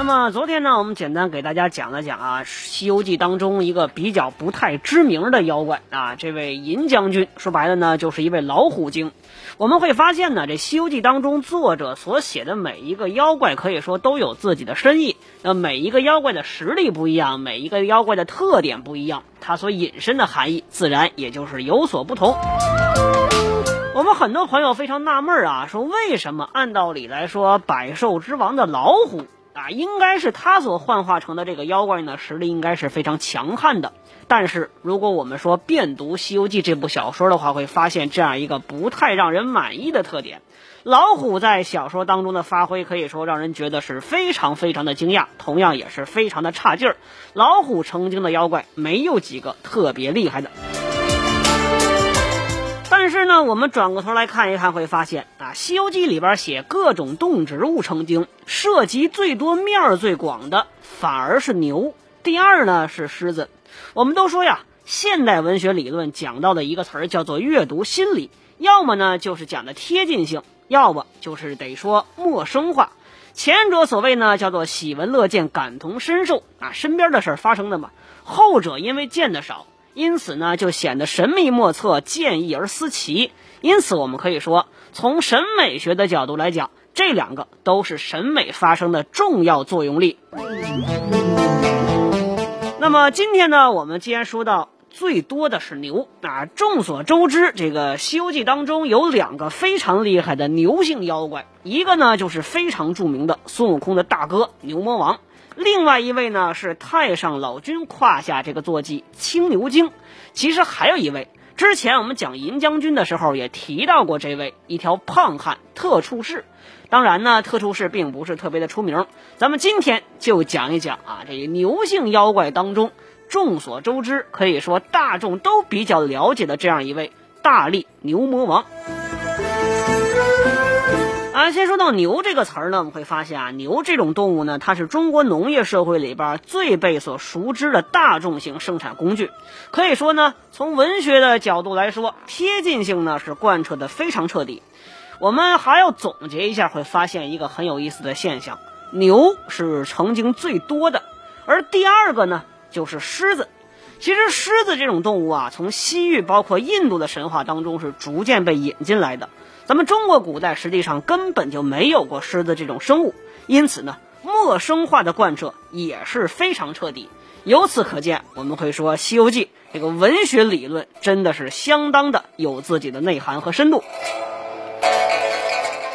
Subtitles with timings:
[0.00, 9.12] 那么昨天呢，我们简单给大家讲了讲啊，《西游记》当中一个比较不太知名的妖怪啊，这位银将军，说白了呢，就是一位老虎精。
[9.58, 15.16] 我们会发现呢，这《西游记》当中作者所写的每一个妖怪，可以说都有自己的深意。
[15.42, 22.34] 那每一个妖怪的实力不一样，每一个妖怪的特点不一样，它所引申的含义自然也就是有所不同。
[23.94, 29.26] 我们很多朋友非常纳闷啊，说为什么按道理来说，百兽之王的老虎？
[29.52, 33.92] 啊，应该是他所幻化成的这个妖怪呢，实力应该是非常强悍的。
[34.28, 40.40] 但是，如果我们说遍读《西游记》这部小说的话，会发现这样一个不太让人满意的特点：
[40.84, 46.96] 老虎在小说当中的发挥，可以说让人觉得是非常非常的惊讶，同样也是非常的差劲儿。
[47.32, 50.50] 老虎成精的妖怪没有几个特别厉害的。
[53.02, 63.48] 但是呢，我们转过头来看一看，会发现啊，《西游记》里边写各种动植物成精，涉及最多、面儿最广的反而是牛，第二呢是狮子。
[63.94, 72.90] 我们都说呀，现代文学理论讲到的一个词儿叫做阅读心理，要么呢就是讲的贴近性，要么就是得说陌生化。
[73.32, 77.88] 前者所谓呢叫做喜闻乐见、感同身受啊，身边的事儿发生的嘛；
[78.24, 79.66] 后者因为见得少。
[79.94, 83.32] 因此呢，就显得神秘莫测、见异而思奇。
[83.60, 90.18] 因此，我们可以说，从审美学的角度来讲，这两个都是审美发生的重要作用力。
[92.78, 105.20] 那么今天呢，我们既然说到最多的是牛啊，众所周知，这个《西游记》当中有两个非常厉害的牛性妖怪，一个呢就是非常著名的孙悟空的大哥牛魔王。
[105.60, 109.90] 另外一位呢是太上老君胯下这个坐骑青牛精，
[110.32, 116.46] 其实还有一位，之前我们讲银将军的时候也提到过这位一条胖汉特处士。
[116.88, 119.06] 当然呢，特处士并不是特别的出名。
[119.36, 122.90] 咱们今天就讲一讲啊，这牛性妖怪当中
[123.28, 128.64] 众所周知，可以说大众都比较了解的这样一位大力牛魔王。
[131.40, 139.30] 啊，先说到牛这个词儿呢，我们会发现啊，牛这种动物呢，它是中国农业社会里边最被所熟知的大众型生产工具。
[139.70, 144.62] 可以说呢，从文学的角度来说，贴近性呢是贯彻的非常彻底。
[145.18, 148.58] 我们还要总结一下，会发现一个很有意思的现象：
[148.92, 151.02] 牛是曾经最多的，
[151.46, 153.48] 而第二个呢就是狮子。
[153.98, 159.30] 其实狮子这种动物啊，从西域包括印度的神话当中是逐渐被引进来的。
[159.70, 163.14] 咱们中国古代实际上根本就没有过狮子这种生物，
[163.46, 167.08] 因此呢，陌生化的贯彻也是非常彻底。
[167.44, 173.84] 由此可见，我们会说《西游记》这个文学理论真的是相当的有自己的内涵和深度。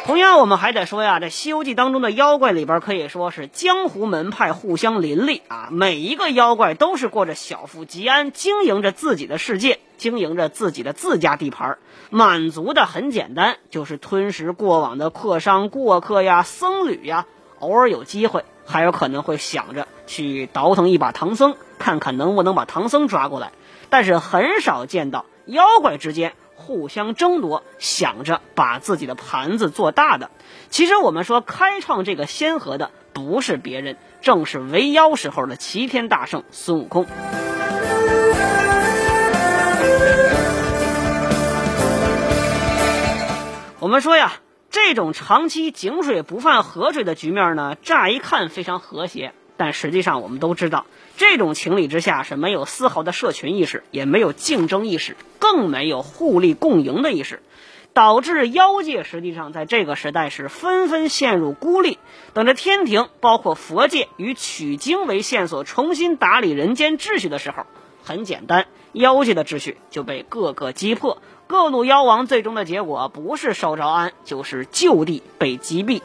[0.06, 11.78] 同样，我们还得说呀，这《西游记》当中的妖怪里边可以说是江湖门派互相林立啊，每一个妖怪都是过着小富即安，经营着自己的世界，经营着自己的自家地盘，
[12.08, 17.26] 满足的很简单，就是吞食过往的客商、过客呀、僧侣呀，
[17.58, 23.50] 偶尔有机会，还有可能会想着去倒腾一把唐僧，看看能不能把唐僧抓过来，
[23.90, 26.32] 但是很少见到妖怪之间。
[26.66, 30.32] 互相争夺，想着把自己的盘子做大的。
[30.68, 37.06] 其实我们说开创这个先河的不是别人，正是围妖时候的齐天大圣孙悟空。
[43.78, 44.32] 我们说呀，
[44.68, 49.32] 这种长期井水不犯河水的局面呢，乍一看非常和谐。
[49.56, 50.86] 但实际上，我们都知道，
[51.16, 57.40] 这种情理之下是没有丝毫的社群意识，也没有竞争意识，更没有互利共赢的意识，
[57.94, 61.98] 导致妖界实际上在这个时代是纷纷陷入孤立，
[62.34, 67.64] 等着天庭，包括佛界以取经为线索，重新打理人间秩序的时候，
[68.04, 76.02] 很简单，妖界的秩序就被各个击破，各路妖王最终的结果不是受招安，就是就地被击毙。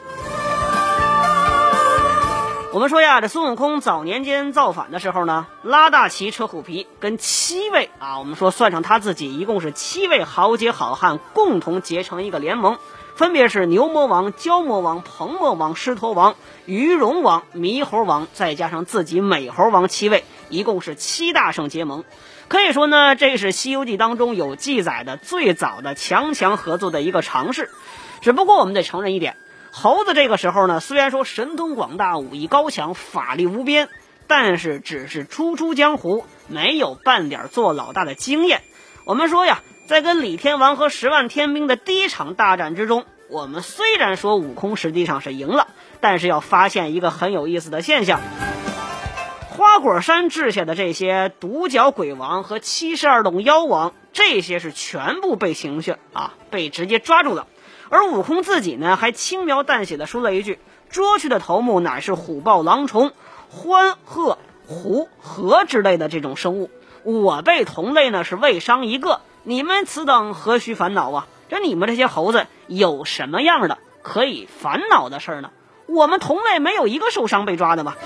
[2.74, 12.78] 我们说呀，这孙悟空早年间造反的时候呢，拉大旗扯虎皮，跟七位啊，我们说算上他自己，一共是七位豪杰好汉共同结成一个联盟，
[13.14, 16.34] 分别是牛魔王、蛟魔王、鹏魔王、狮驼王、
[16.64, 22.04] 鱼龙王、猕猴王，再加上自己美猴王七位，一共是七大圣结盟。
[22.48, 27.68] 可以说呢，这是《西游记》当中有记载的最早的强强合作的一个尝试。
[28.22, 29.36] 只不过我们得承认一点。
[29.74, 33.88] 猴子这个时候呢，虽然说神通广大、武艺高强、法力无边，
[34.26, 38.60] 但是只是初出江湖，没有半点做老大的经验。
[39.06, 45.68] 我们说呀，在跟李天王和十万天兵的第一场大战之中，我们虽然说悟空实际上是赢了，
[46.02, 48.20] 但是要发现一个很有意思的现象：
[49.48, 57.46] 花果山治下的这些独角鬼王和七十二洞妖王，这些是全部被刑讯啊，被直接抓住了。
[57.92, 60.58] 而悟空自己呢，还轻描淡写的说了一句
[60.88, 63.12] ：“捉去的头目乃是虎豹狼虫、
[63.54, 66.70] 獾鹤虎河之类的这种生物，
[67.02, 71.26] 我辈同类呢是未伤一个，你们此等何须烦恼啊？
[71.50, 75.50] 这你们这些猴子有什么样的可以烦恼的事儿呢？
[75.84, 77.98] 我们同类没有一个受伤被抓的吧？”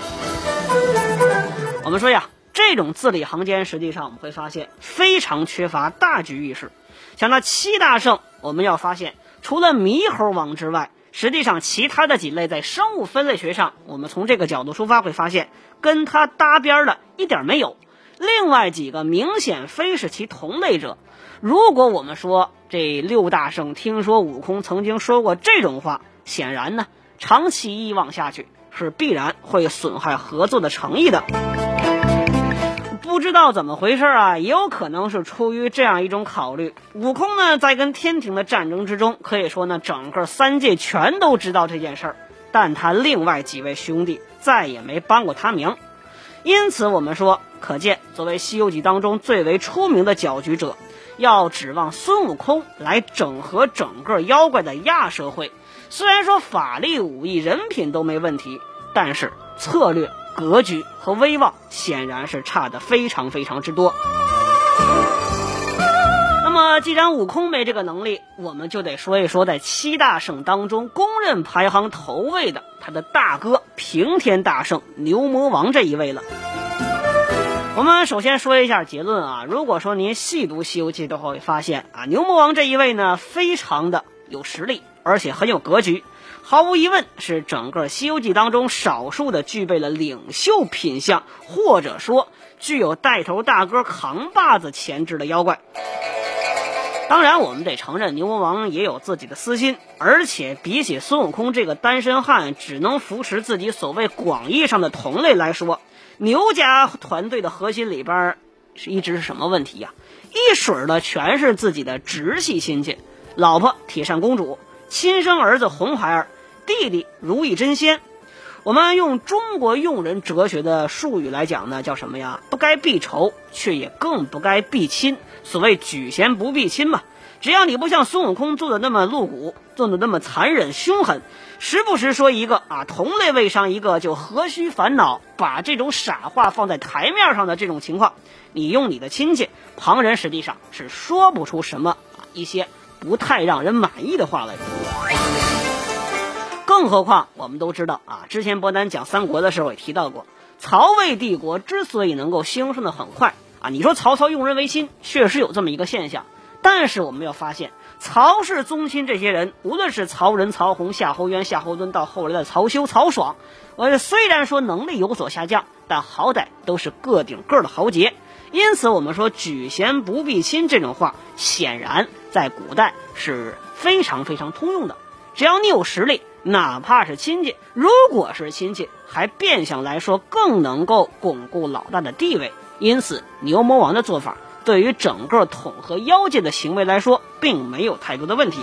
[1.85, 6.73] 我们说呀，这种字里行间，实际上我们会发现非常缺乏大局意识。
[7.15, 9.15] 像那七大圣，我们要发现。
[9.47, 15.47] 除了猕猴王之外，实际上其他的几类在生物分类学上，我们从这个角度出发会发现
[15.79, 17.77] 跟它搭边的一点没有。
[18.19, 20.97] 另外几个明显非是其同类者。
[21.39, 31.23] 如果我们说这六大圣听说悟空曾经说过这种话，显然呢，长期以往下去是必然会损害合作的诚意的。
[33.07, 36.75] 不知道怎么回事啊，也有可能是出于这样一种考虑。
[36.91, 42.15] 悟空呢，在跟天庭的战争之中，可以说呢，整个三界全都知道这件事儿，
[42.51, 45.77] 但他另外几位兄弟再也没帮过他名。
[46.43, 50.75] 因此，我们说，可见作为《西游记》当中最为出名的搅局者，
[51.15, 55.53] 要指望孙悟空来整合整个妖怪的亚社会，
[55.89, 58.59] 虽然说法力、武艺、人品都没问题，
[58.93, 60.09] 但是策略。
[60.37, 63.91] 格局和威望显然是差的非常非常之多。
[66.43, 76.21] 那么，既然悟空没这个能力，我们就得说一说在七大圣当中公认排行头位的他的大哥平天大圣牛魔王这一位了。
[77.75, 86.03] 我们首先说一下结论啊，如果说您细读《西游记》的话，会发现啊，牛魔王这一位呢，非常的有实力，而且很有格局。
[86.49, 95.59] 毫无疑问，是整个《西游记》当中少数的具备了领袖品相，或者说具有带头大哥扛把子潜质的妖怪。
[97.09, 105.81] 当然，我们得承认牛魔王也有自己的私心，而且比起孙悟空这个单身汉只能扶持自己所谓广义上的同类来说，
[106.15, 108.37] 牛家团队的核心里边
[108.73, 109.93] 是一直是什么问题呀？
[110.31, 112.97] 一水的全是自己的直系亲戚，
[113.35, 114.57] 老婆铁扇公主，
[114.87, 116.27] 亲生儿子红孩儿。
[116.67, 118.01] 弟弟如意真仙，
[118.63, 122.41] 我们用中国用人哲学的术语来讲呢，叫什么呀？
[122.49, 125.17] 不该避仇，却也更不该避亲。
[125.45, 127.01] 所谓举贤不避亲嘛。
[127.39, 131.21] 只要你不像孙悟空做的那么露骨，做的那么残忍凶狠，
[131.59, 138.13] 时不时说一个啊同类未伤一个就何须烦恼，把这种傻话放在台面上的这种情况，
[138.51, 142.67] 你用你的亲戚，旁人实际上是说不出什么啊一些
[142.99, 145.46] 不太让人满意的话来。
[146.77, 150.27] 更何况，我们都知道啊，之前伯南讲三国的时候也提到过，
[150.59, 156.27] 曹魏帝国之所以能够兴盛的很快啊，你说曹操用人为亲，确实有这么一个现象。
[156.61, 163.37] 但是我们要发现，曹氏宗亲这些人，无论是曹仁、曹洪、夏侯渊、夏侯惇，到后来的曹休、曹爽，
[163.75, 168.13] 呃，虽然说能力有所下降，但好歹都是个顶个的豪杰。
[168.51, 174.95] 因此，我们说举贤不避亲这种话，显然在古代是非常非常通用的。
[175.33, 176.21] 只要你有实力。
[176.47, 182.53] 哪怕是亲戚，如果是亲戚，还变相来说更能够巩固老大的地位。
[182.79, 188.61] 因此，牛魔王的做法对于整个统合妖界的行为来说，并没有太多的问题。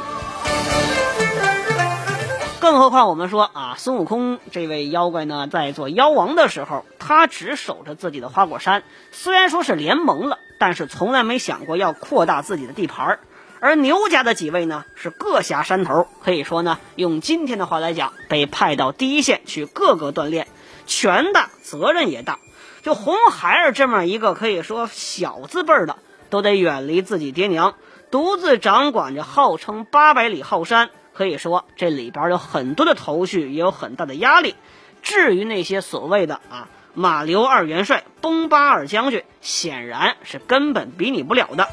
[2.58, 13.20] 更何况我们说啊，孙悟空这位妖怪呢，在做妖王的时候，他只守着自己的花果山，虽然说是联盟了，但是从来没想过要扩大自己的地盘儿。
[13.64, 20.48] 而牛家的几位呢，是各辖山头，可以说呢，用今天的话来讲，被派到第一线去各个锻炼，
[20.86, 22.38] 权大责任也大。
[22.82, 25.96] 就红孩儿这么一个可以说小字辈儿的，
[26.28, 27.74] 都得远离自己爹娘，
[28.10, 34.56] 独自掌管着号称八百里后山，可以说这里边有很多的头绪，也有很大的压力。
[35.00, 41.66] 至于那些所谓的啊马刘二元帅、崩巴二将军，显然是根本比拟不了的。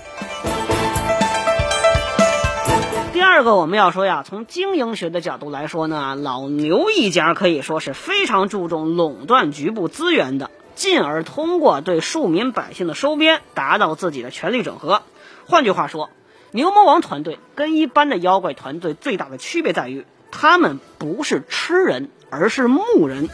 [3.31, 15.01] 二个我们要说呀，从经营学的角度来说呢，老牛一家可以说是非常注重垄断局部资源的，进而通过对庶民百姓的收编，达到自己的权力整合。
[15.45, 16.09] 换句话说，
[16.51, 23.29] 牛魔王团队跟一般的妖怪团队最大的区别在于，他们不是吃人，而是牧人。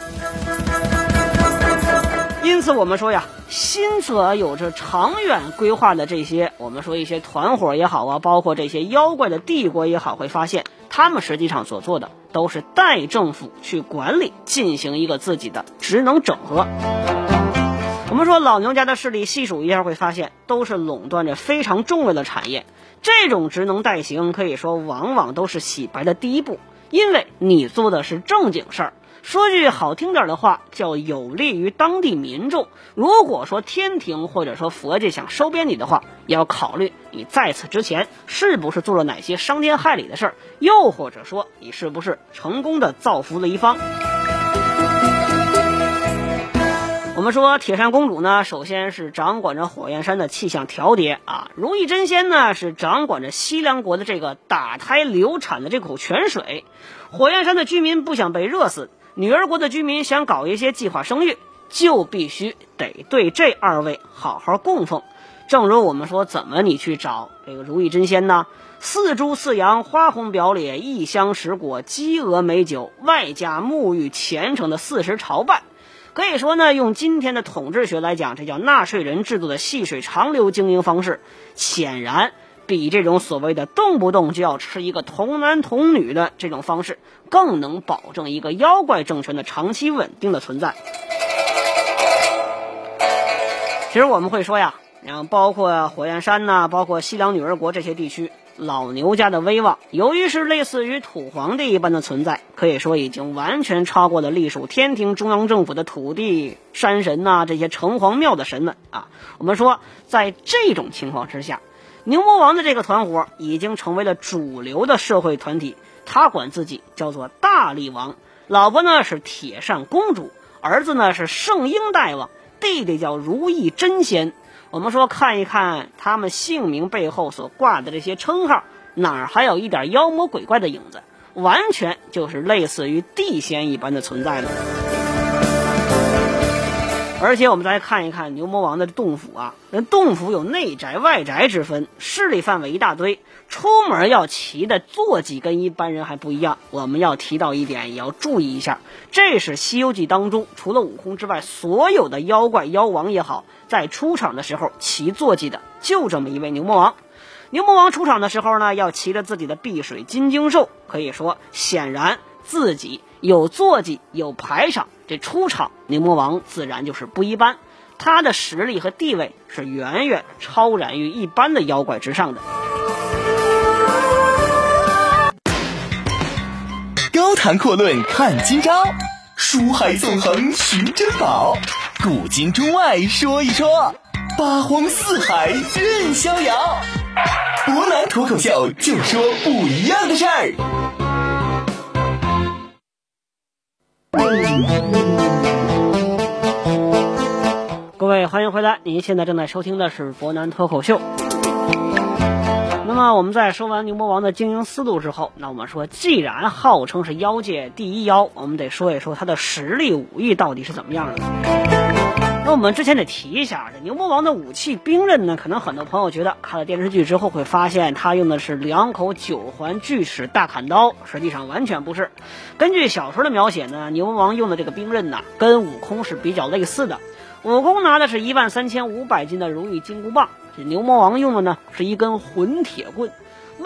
[2.48, 16.66] 因此，我们说呀，新则有着长远规划的这些，我们说一些团伙也好啊，包括这些妖怪的帝国也好，会发现他们实际上所做的都是代政府去管理，进行一个自己的职能整合。
[18.08, 22.64] 我们说老牛家的势力，细数一下会发现，都是垄断着非常重要的产业。
[23.02, 28.92] 这种职能代行，可以说往往都是洗白的第一步，因为你做的是正经事儿。
[29.22, 32.68] 说句好听点的话，叫有利于当地民众。
[32.94, 43.76] 如果说天庭或者说佛界想收编你的话，要考虑你在此之前是不是做了哪些伤天害理的事儿，又或者说你是不是成功的造福了一方。
[47.16, 56.64] 我们说铁扇公主呢，首先是掌管着火焰山的气象调节啊；如意真仙呢，是掌管着西凉国的这个打胎流产的这口泉水。
[57.10, 58.88] 火焰山的居民不想被热死。
[59.20, 65.02] 女儿国的居民想搞一些计划生育，就必须得对这二位好好供奉。
[65.48, 68.46] 正如我们说，怎么你去找这个如意真仙呢？
[68.78, 75.64] 四猪四羊，花红表里，一香十果，鸡鹅美酒，外加沐浴虔诚的四时朝拜。
[76.12, 81.20] 可以说呢，用今天的统治学来讲，这叫纳税人制度的细水长流经营方式，
[81.56, 82.30] 显然。
[82.68, 86.98] 比这种所谓的动不动就要吃一个童男童女的这种方式，
[87.30, 90.76] 更能保证一个妖怪政权的长期稳定的存在。
[93.90, 94.74] 其实我们会说呀，
[95.10, 109.08] 后包括火焰山呐，包括西凉女儿国这些地区，老牛家的威望，由于是类似于土皇帝一般的存在，可以说已经完全超过了隶属天庭中央政府的土地山神呐这些城隍庙的神们啊。
[109.38, 111.62] 我们说，在这种情况之下。
[112.04, 115.76] 牛魔王的这个团伙已经成为了主流的社会团体，
[116.06, 124.32] 他管自己叫做大力王，老婆呢是铁扇公主，儿子呢是圣婴大王，弟弟叫如意真仙。
[124.70, 128.64] 我们说看一看他们姓名背后所挂的这些称号，
[128.94, 131.02] 哪儿还有一点妖魔鬼怪的影子？
[131.34, 134.97] 完全就是类似于地仙一般的存在了。
[137.20, 146.58] 而且我们再看一看牛魔王的洞府啊，人洞府有内宅外宅之分，势力范围一大堆，出门要骑的坐骑跟一般人还不一样。
[146.70, 148.78] 我们要提到一点，也要注意一下，
[149.10, 156.94] 这是《西游记》当中除了悟空之外，所有的妖怪妖王也好，在出场的时候骑坐骑的就这么一位牛魔王。
[157.50, 164.86] 牛魔王出场的时候呢，要骑着自己的碧水金睛兽，可以说显然自己有坐骑，有排场。
[165.08, 167.56] 这出场，牛魔王自然就是不一般，
[167.96, 172.42] 他的实力和地位是远远超然于一般的妖怪之上的。
[177.14, 178.84] 高谈阔论看今朝，
[179.34, 181.56] 书海纵横寻珍宝，
[182.04, 183.94] 古今中外说一说，
[184.36, 186.54] 八荒四海任逍遥。
[187.64, 190.87] 博南脱口秀就说不一样的事儿。
[197.96, 198.78] 各位，欢迎回来！
[198.82, 201.00] 您现在正在收听的是博南脱口秀。
[202.86, 211.77] 那么，我们在说完牛魔王的经营思路之后，那我们说，既然号称是妖界第一妖，我们得说一说他的实力武艺到底是怎么样的。
[212.48, 222.10] 那我们之前得提一下，这牛魔王的武器兵刃呢，可能很多朋友觉得看了电视剧之后会发现他用的是两口九环巨齿大砍刀，实际上完全不是。
[222.56, 226.98] 根据小说的描写呢，牛魔王用的这个兵刃呢，跟悟空是比较类似的。
[227.42, 233.10] 悟空拿的是一万三千五百斤的如意金箍棒，这牛魔王用的呢是一根混铁棍。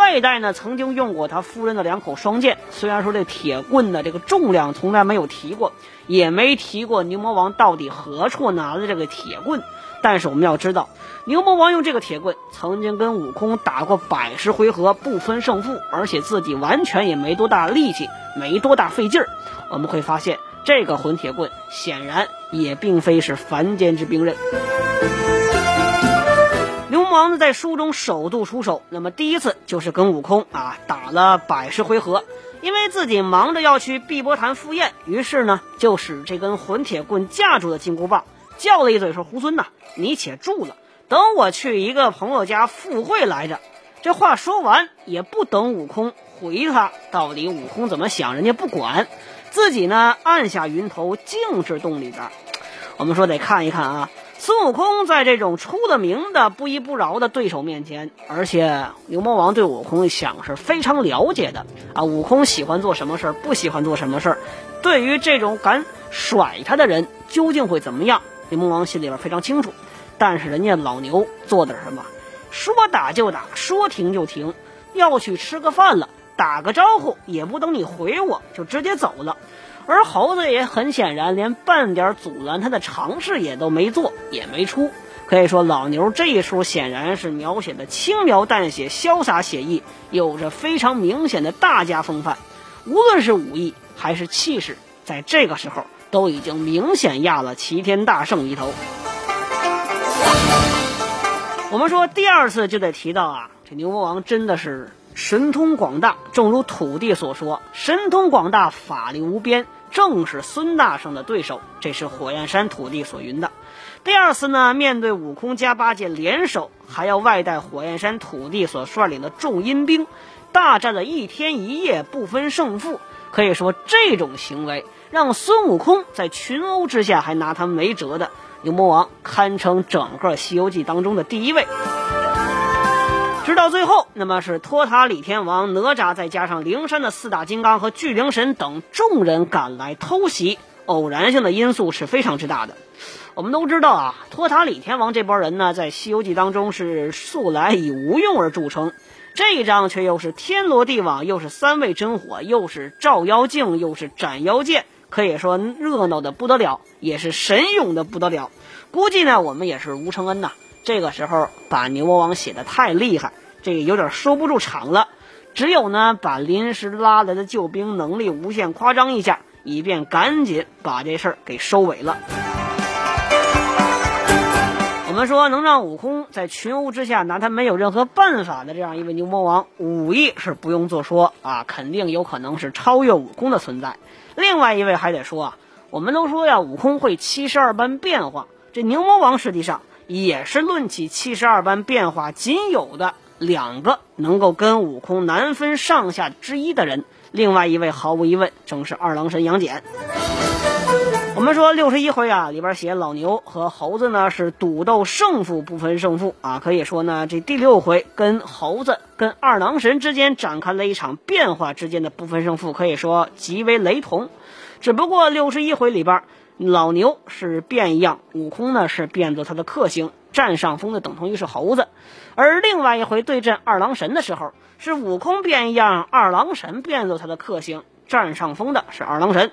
[0.02, 5.72] 外带呢曾经用过他夫人的两口双剑，虽然说这铁棍的这个重量从来没有提过，
[6.08, 9.62] 也没提过牛魔王到底何处拿的这个铁棍，
[10.02, 10.88] 但是我们要知道，
[11.24, 19.28] 牛魔王用这个铁棍曾经跟悟空打过百十回合不分胜负，而且自己完全也没多大力气，没多大费劲儿。
[19.70, 24.34] 我们会发现，这个混铁棍显然也并非是凡间之兵刃。
[27.12, 32.24] 王呢，在书中首度出手，那么第一次就是跟悟空啊打了百十回合，
[32.62, 38.24] 因为自己忙着要去碧波潭赴宴，于是呢，就使这根混铁棍架住了金箍棒，
[38.56, 40.76] 叫了一嘴说：“猢狲呐，你且住了，
[41.08, 43.60] 等我去一个朋友家赴会来着。”
[44.02, 49.06] 这话说完，也不等悟空回他，到底悟空怎么想，人家不管，
[49.50, 52.22] 自己呢按下云头，径至洞里边。
[52.96, 54.10] 我们说得看一看啊。
[54.44, 62.02] 孙悟空在这种出了名的不依不饶的对手面前，而且牛魔王对悟空想是非常了解的啊。
[62.02, 64.38] 悟空喜欢做什么事儿，不喜欢做什么事儿，
[64.82, 68.20] 对于这种敢甩他的人，究竟会怎么样？
[68.48, 69.72] 牛魔王心里边非常清楚。
[70.18, 72.04] 但是人家老牛做点什么，
[72.50, 74.54] 说打就打，说停就停，
[74.92, 79.36] 要去吃个饭了，打个招呼也不等你回我，就直接走了。
[79.86, 84.90] 而猴子也很显然，连半点阻拦他的尝试也都没做，也没出。
[85.26, 92.36] 可以说，老牛这一出显然是描写的轻描淡写、潇洒写意，有着非常明显的大家风范。
[92.86, 98.72] 无论是武艺还是气势，在这个时候都已经明显压了齐天大圣一头。
[101.70, 104.90] 我们说第二次就得提到啊，这牛魔王真的是。
[105.14, 111.60] 神通广大，正如土地所说，神通广大，法力无边，正是孙大圣的对手。
[111.80, 113.50] 这是火焰山土地所云的。
[114.04, 120.06] 第二次呢，面对悟空加八戒联手，还要外带火焰山土地所率领的众阴兵，
[120.50, 122.98] 大战了一天一夜，不分胜负。
[123.30, 128.30] 可以说，这种行为让孙悟空在群殴之下还拿他没辙的
[128.62, 131.66] 牛魔王，堪称整个《西游记》当中的第一位。
[133.44, 142.76] 直到最后，那么是托塔李天王、哪吒，再加上灵山的四大金刚和巨灵神等众人赶来偷袭，偶然性的因素是非常之大的。
[143.34, 148.92] 我们都知道啊，托塔李天王这波人呢，在《西游记》当中是素来以无用而著称，
[149.34, 158.52] 这一章却又是天罗地网，又是三昧真火，又是照妖镜，又是斩妖剑，可以说热闹的不得了，也是神勇的不得了。
[158.92, 160.52] 估计呢，我们也是吴承恩呐。
[160.84, 165.08] 这个时候把牛魔王写的太厉害，这个有点收不住场了。
[165.54, 172.16] 只有呢把临时拉来的救兵能力无限夸张一下，以便赶紧把这事儿给收尾了。
[175.08, 183.98] 我们说能让悟空在群殴之下拿他没有任何办法的这样一位牛魔王，武艺是不用多说啊，肯定有可能是超越悟空的存在。
[184.34, 185.58] 另外一位还得说啊，
[185.90, 189.82] 我们都说呀，悟空会七十二般变化，这牛魔王实际上。
[190.12, 197.06] 也是论起七十二般变化，仅有的两个能够跟悟空难分上下之一的人。
[197.30, 199.82] 另外一位毫无疑问正是二郎神杨戬。
[201.34, 214.28] 我们说六十一回啊，里边写老牛和猴子呢是赌斗胜负不分胜负啊，可以说呢这第六回跟猴子跟二郎神之间展开了一场变化之间的不分胜负，可以说极为雷同。
[214.82, 216.22] 只不过六十一回里边。
[216.68, 221.88] 老牛是变样，悟空呢是变作他的克星，占上风的等同于是猴子。
[222.34, 229.50] 而另外一回对阵二郎神的时候，是悟空变样，二郎神变作他的克星，占上风的是二郎神。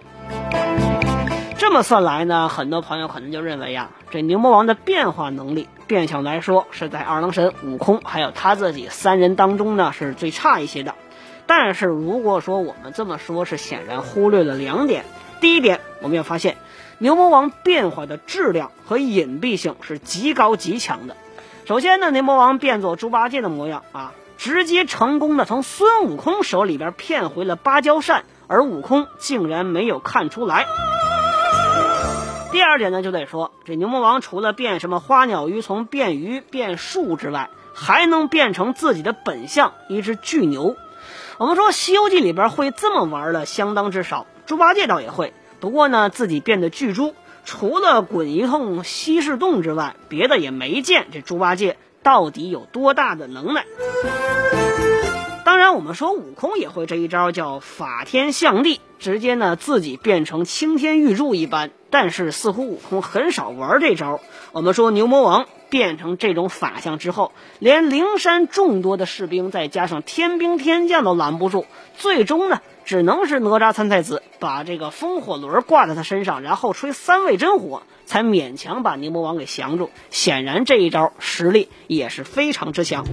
[1.58, 10.96] 这么算来呢，很多朋友可能就认为呀，这牛魔王的变化能力，变相来说是在二郎神、悟空还有他自己三人当中呢是最差一些的。
[11.46, 15.04] 但是如果说我们这么说，是显然忽略了两点。
[15.42, 16.58] 第一点，我们要发现。
[17.02, 21.16] 牛魔王变化的质量和隐蔽性是极高极强的。
[21.66, 30.66] 首先呢，牛魔王变作猪八戒的模样啊，直接成功的从孙悟空手里边骗回了芭蕉扇，而悟空竟然没有看出来。
[32.52, 40.76] 第二点呢，就得说这牛魔王除了变什么花鸟鱼虫、变鱼、变树之外，还能变成自己的本相一只巨牛。
[41.38, 45.34] 我们说《西游记》里边会这么玩的相当之少，猪八戒倒也会。
[45.60, 51.08] 不过呢，自己变得巨猪，除了滚一通西市洞之外，别的也没见。
[51.12, 53.66] 这猪八戒到底有多大的能耐？
[55.44, 61.72] 当然，我们说悟空也会这一招，叫法天象地，直接呢自己变成青天玉柱一般。
[61.90, 64.20] 但是似乎悟空很少玩这招。
[64.52, 71.66] 我们说牛魔王变成这种法相之后，连灵山众多的士兵，再加上天兵天将都拦不住，
[71.98, 72.62] 最终呢？
[72.86, 79.92] 只能是哪吒三太子把这个风火轮挂在他身上，然后吹三味真火，才勉强把牛魔王给降住。
[80.10, 83.06] 显然这一招实力也是非常之强。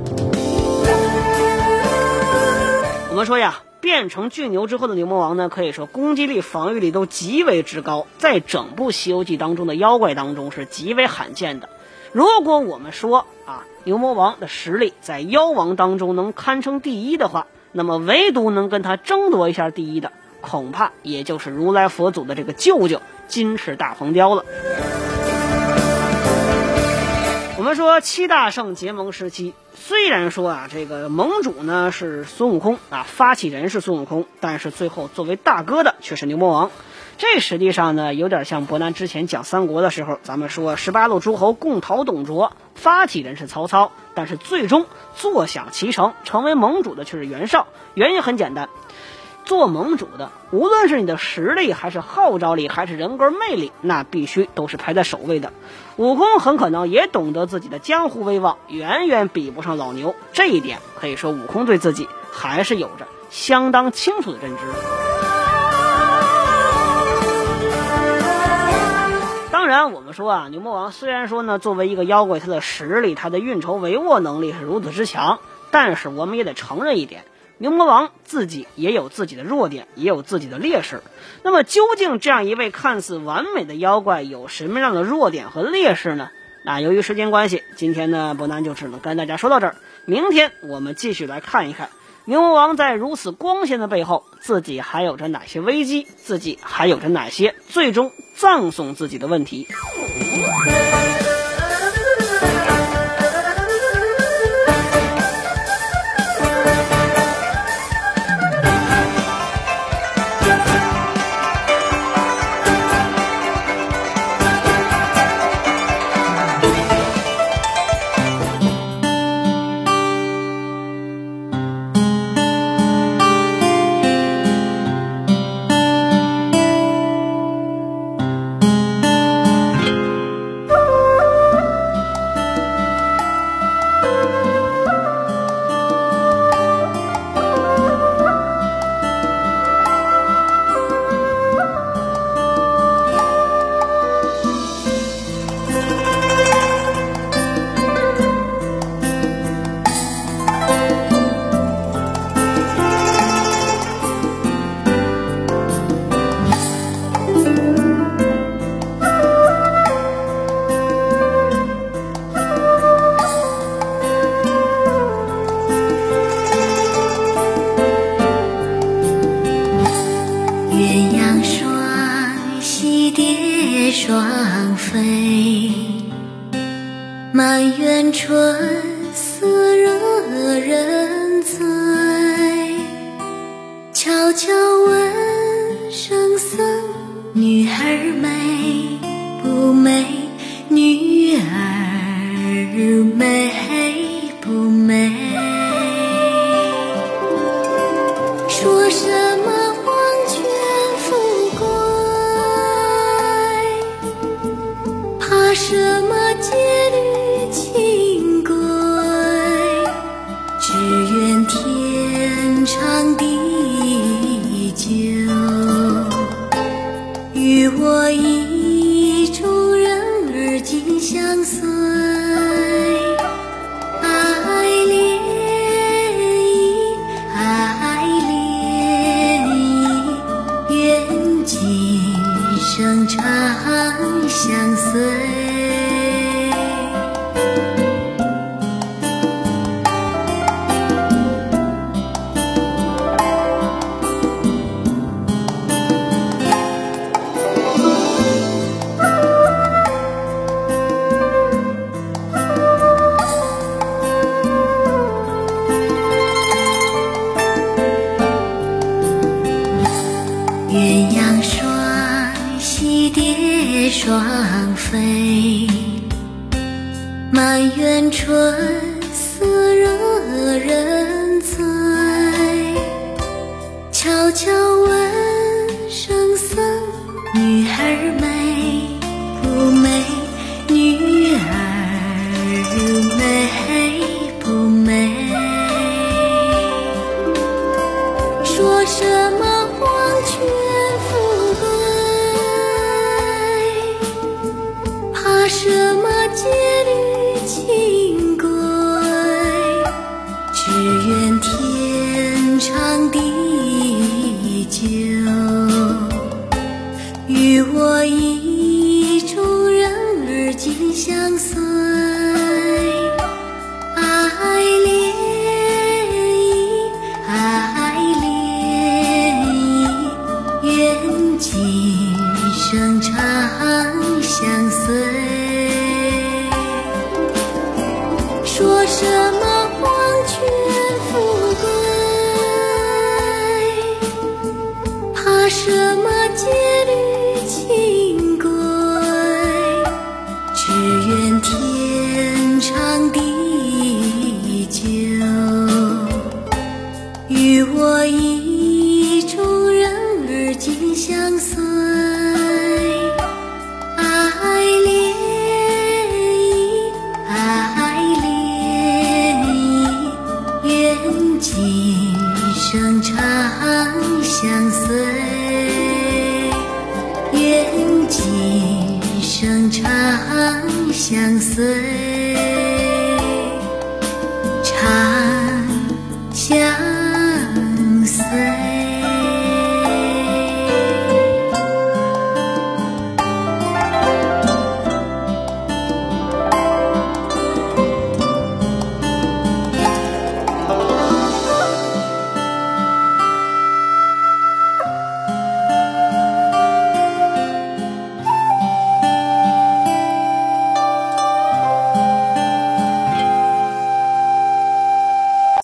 [3.11, 11.69] 我们说呀，变成巨牛之后的牛魔王呢，可以说攻击力、防御力都极为之高，在整部《西游记》当中的妖怪当中是极为罕见的。
[12.13, 24.45] 如果我们说啊，牛魔王的实力在妖王当中能堪称第一的话，那么唯独能跟他争夺一下第一的，恐怕也就是如来佛祖的这个舅舅金翅大鹏雕了。
[27.59, 36.71] 我们说七大圣结盟时期，虽然说啊，这个盟主呢是孙悟空啊，发起人是孙悟空，但是最后作为大哥的却是牛魔王。
[37.19, 47.69] 这实际上呢，有点像伯南之前讲三国的时候，咱们说十八路诸侯共讨董卓，发起人是曹操，但是最终坐享其成，成为盟主的却是袁绍。
[47.95, 48.69] 原因很简单，
[49.47, 55.55] 做盟主的，无论是你的实力，还是号召力，还是人格魅力，那必须都是排在首位的。
[55.97, 65.16] 悟空很可能也懂得自己的江湖威望远远比不上老牛，这一点可以说悟空对自己还是有着相当清楚的认知。
[69.67, 75.41] 当然，我们说啊，牛魔王虽然说呢，作为一个妖怪，他的实力、他的运筹帷幄能力是如此之强，
[75.73, 77.25] 但是我们也得承认一点，
[77.59, 81.03] 牛魔王自己也有自己的弱点，也有自己的劣势。
[81.43, 86.31] 那么，究竟这样一位看似完美的妖怪有什么样的弱点和劣势呢？
[86.65, 89.75] 那由于时间关系，今天呢，伯南就只能跟大家说到这儿。
[90.05, 91.89] 明天我们继续来看一看。
[92.29, 96.09] 牛魔王在如此光鲜的背后，自己还有着哪些危机？
[96.17, 99.69] 自己还有着哪些最终葬送自己的问题？
[210.87, 213.27] 只愿天长地
[214.77, 214.89] 久
[217.35, 218.36] 与我一
[260.77, 261.67] 鸳鸯双
[262.61, 264.23] 栖蝶双
[264.75, 265.67] 飞
[267.33, 268.55] 满园春
[269.11, 270.96] 色惹人
[310.57, 311.66] 尽相思。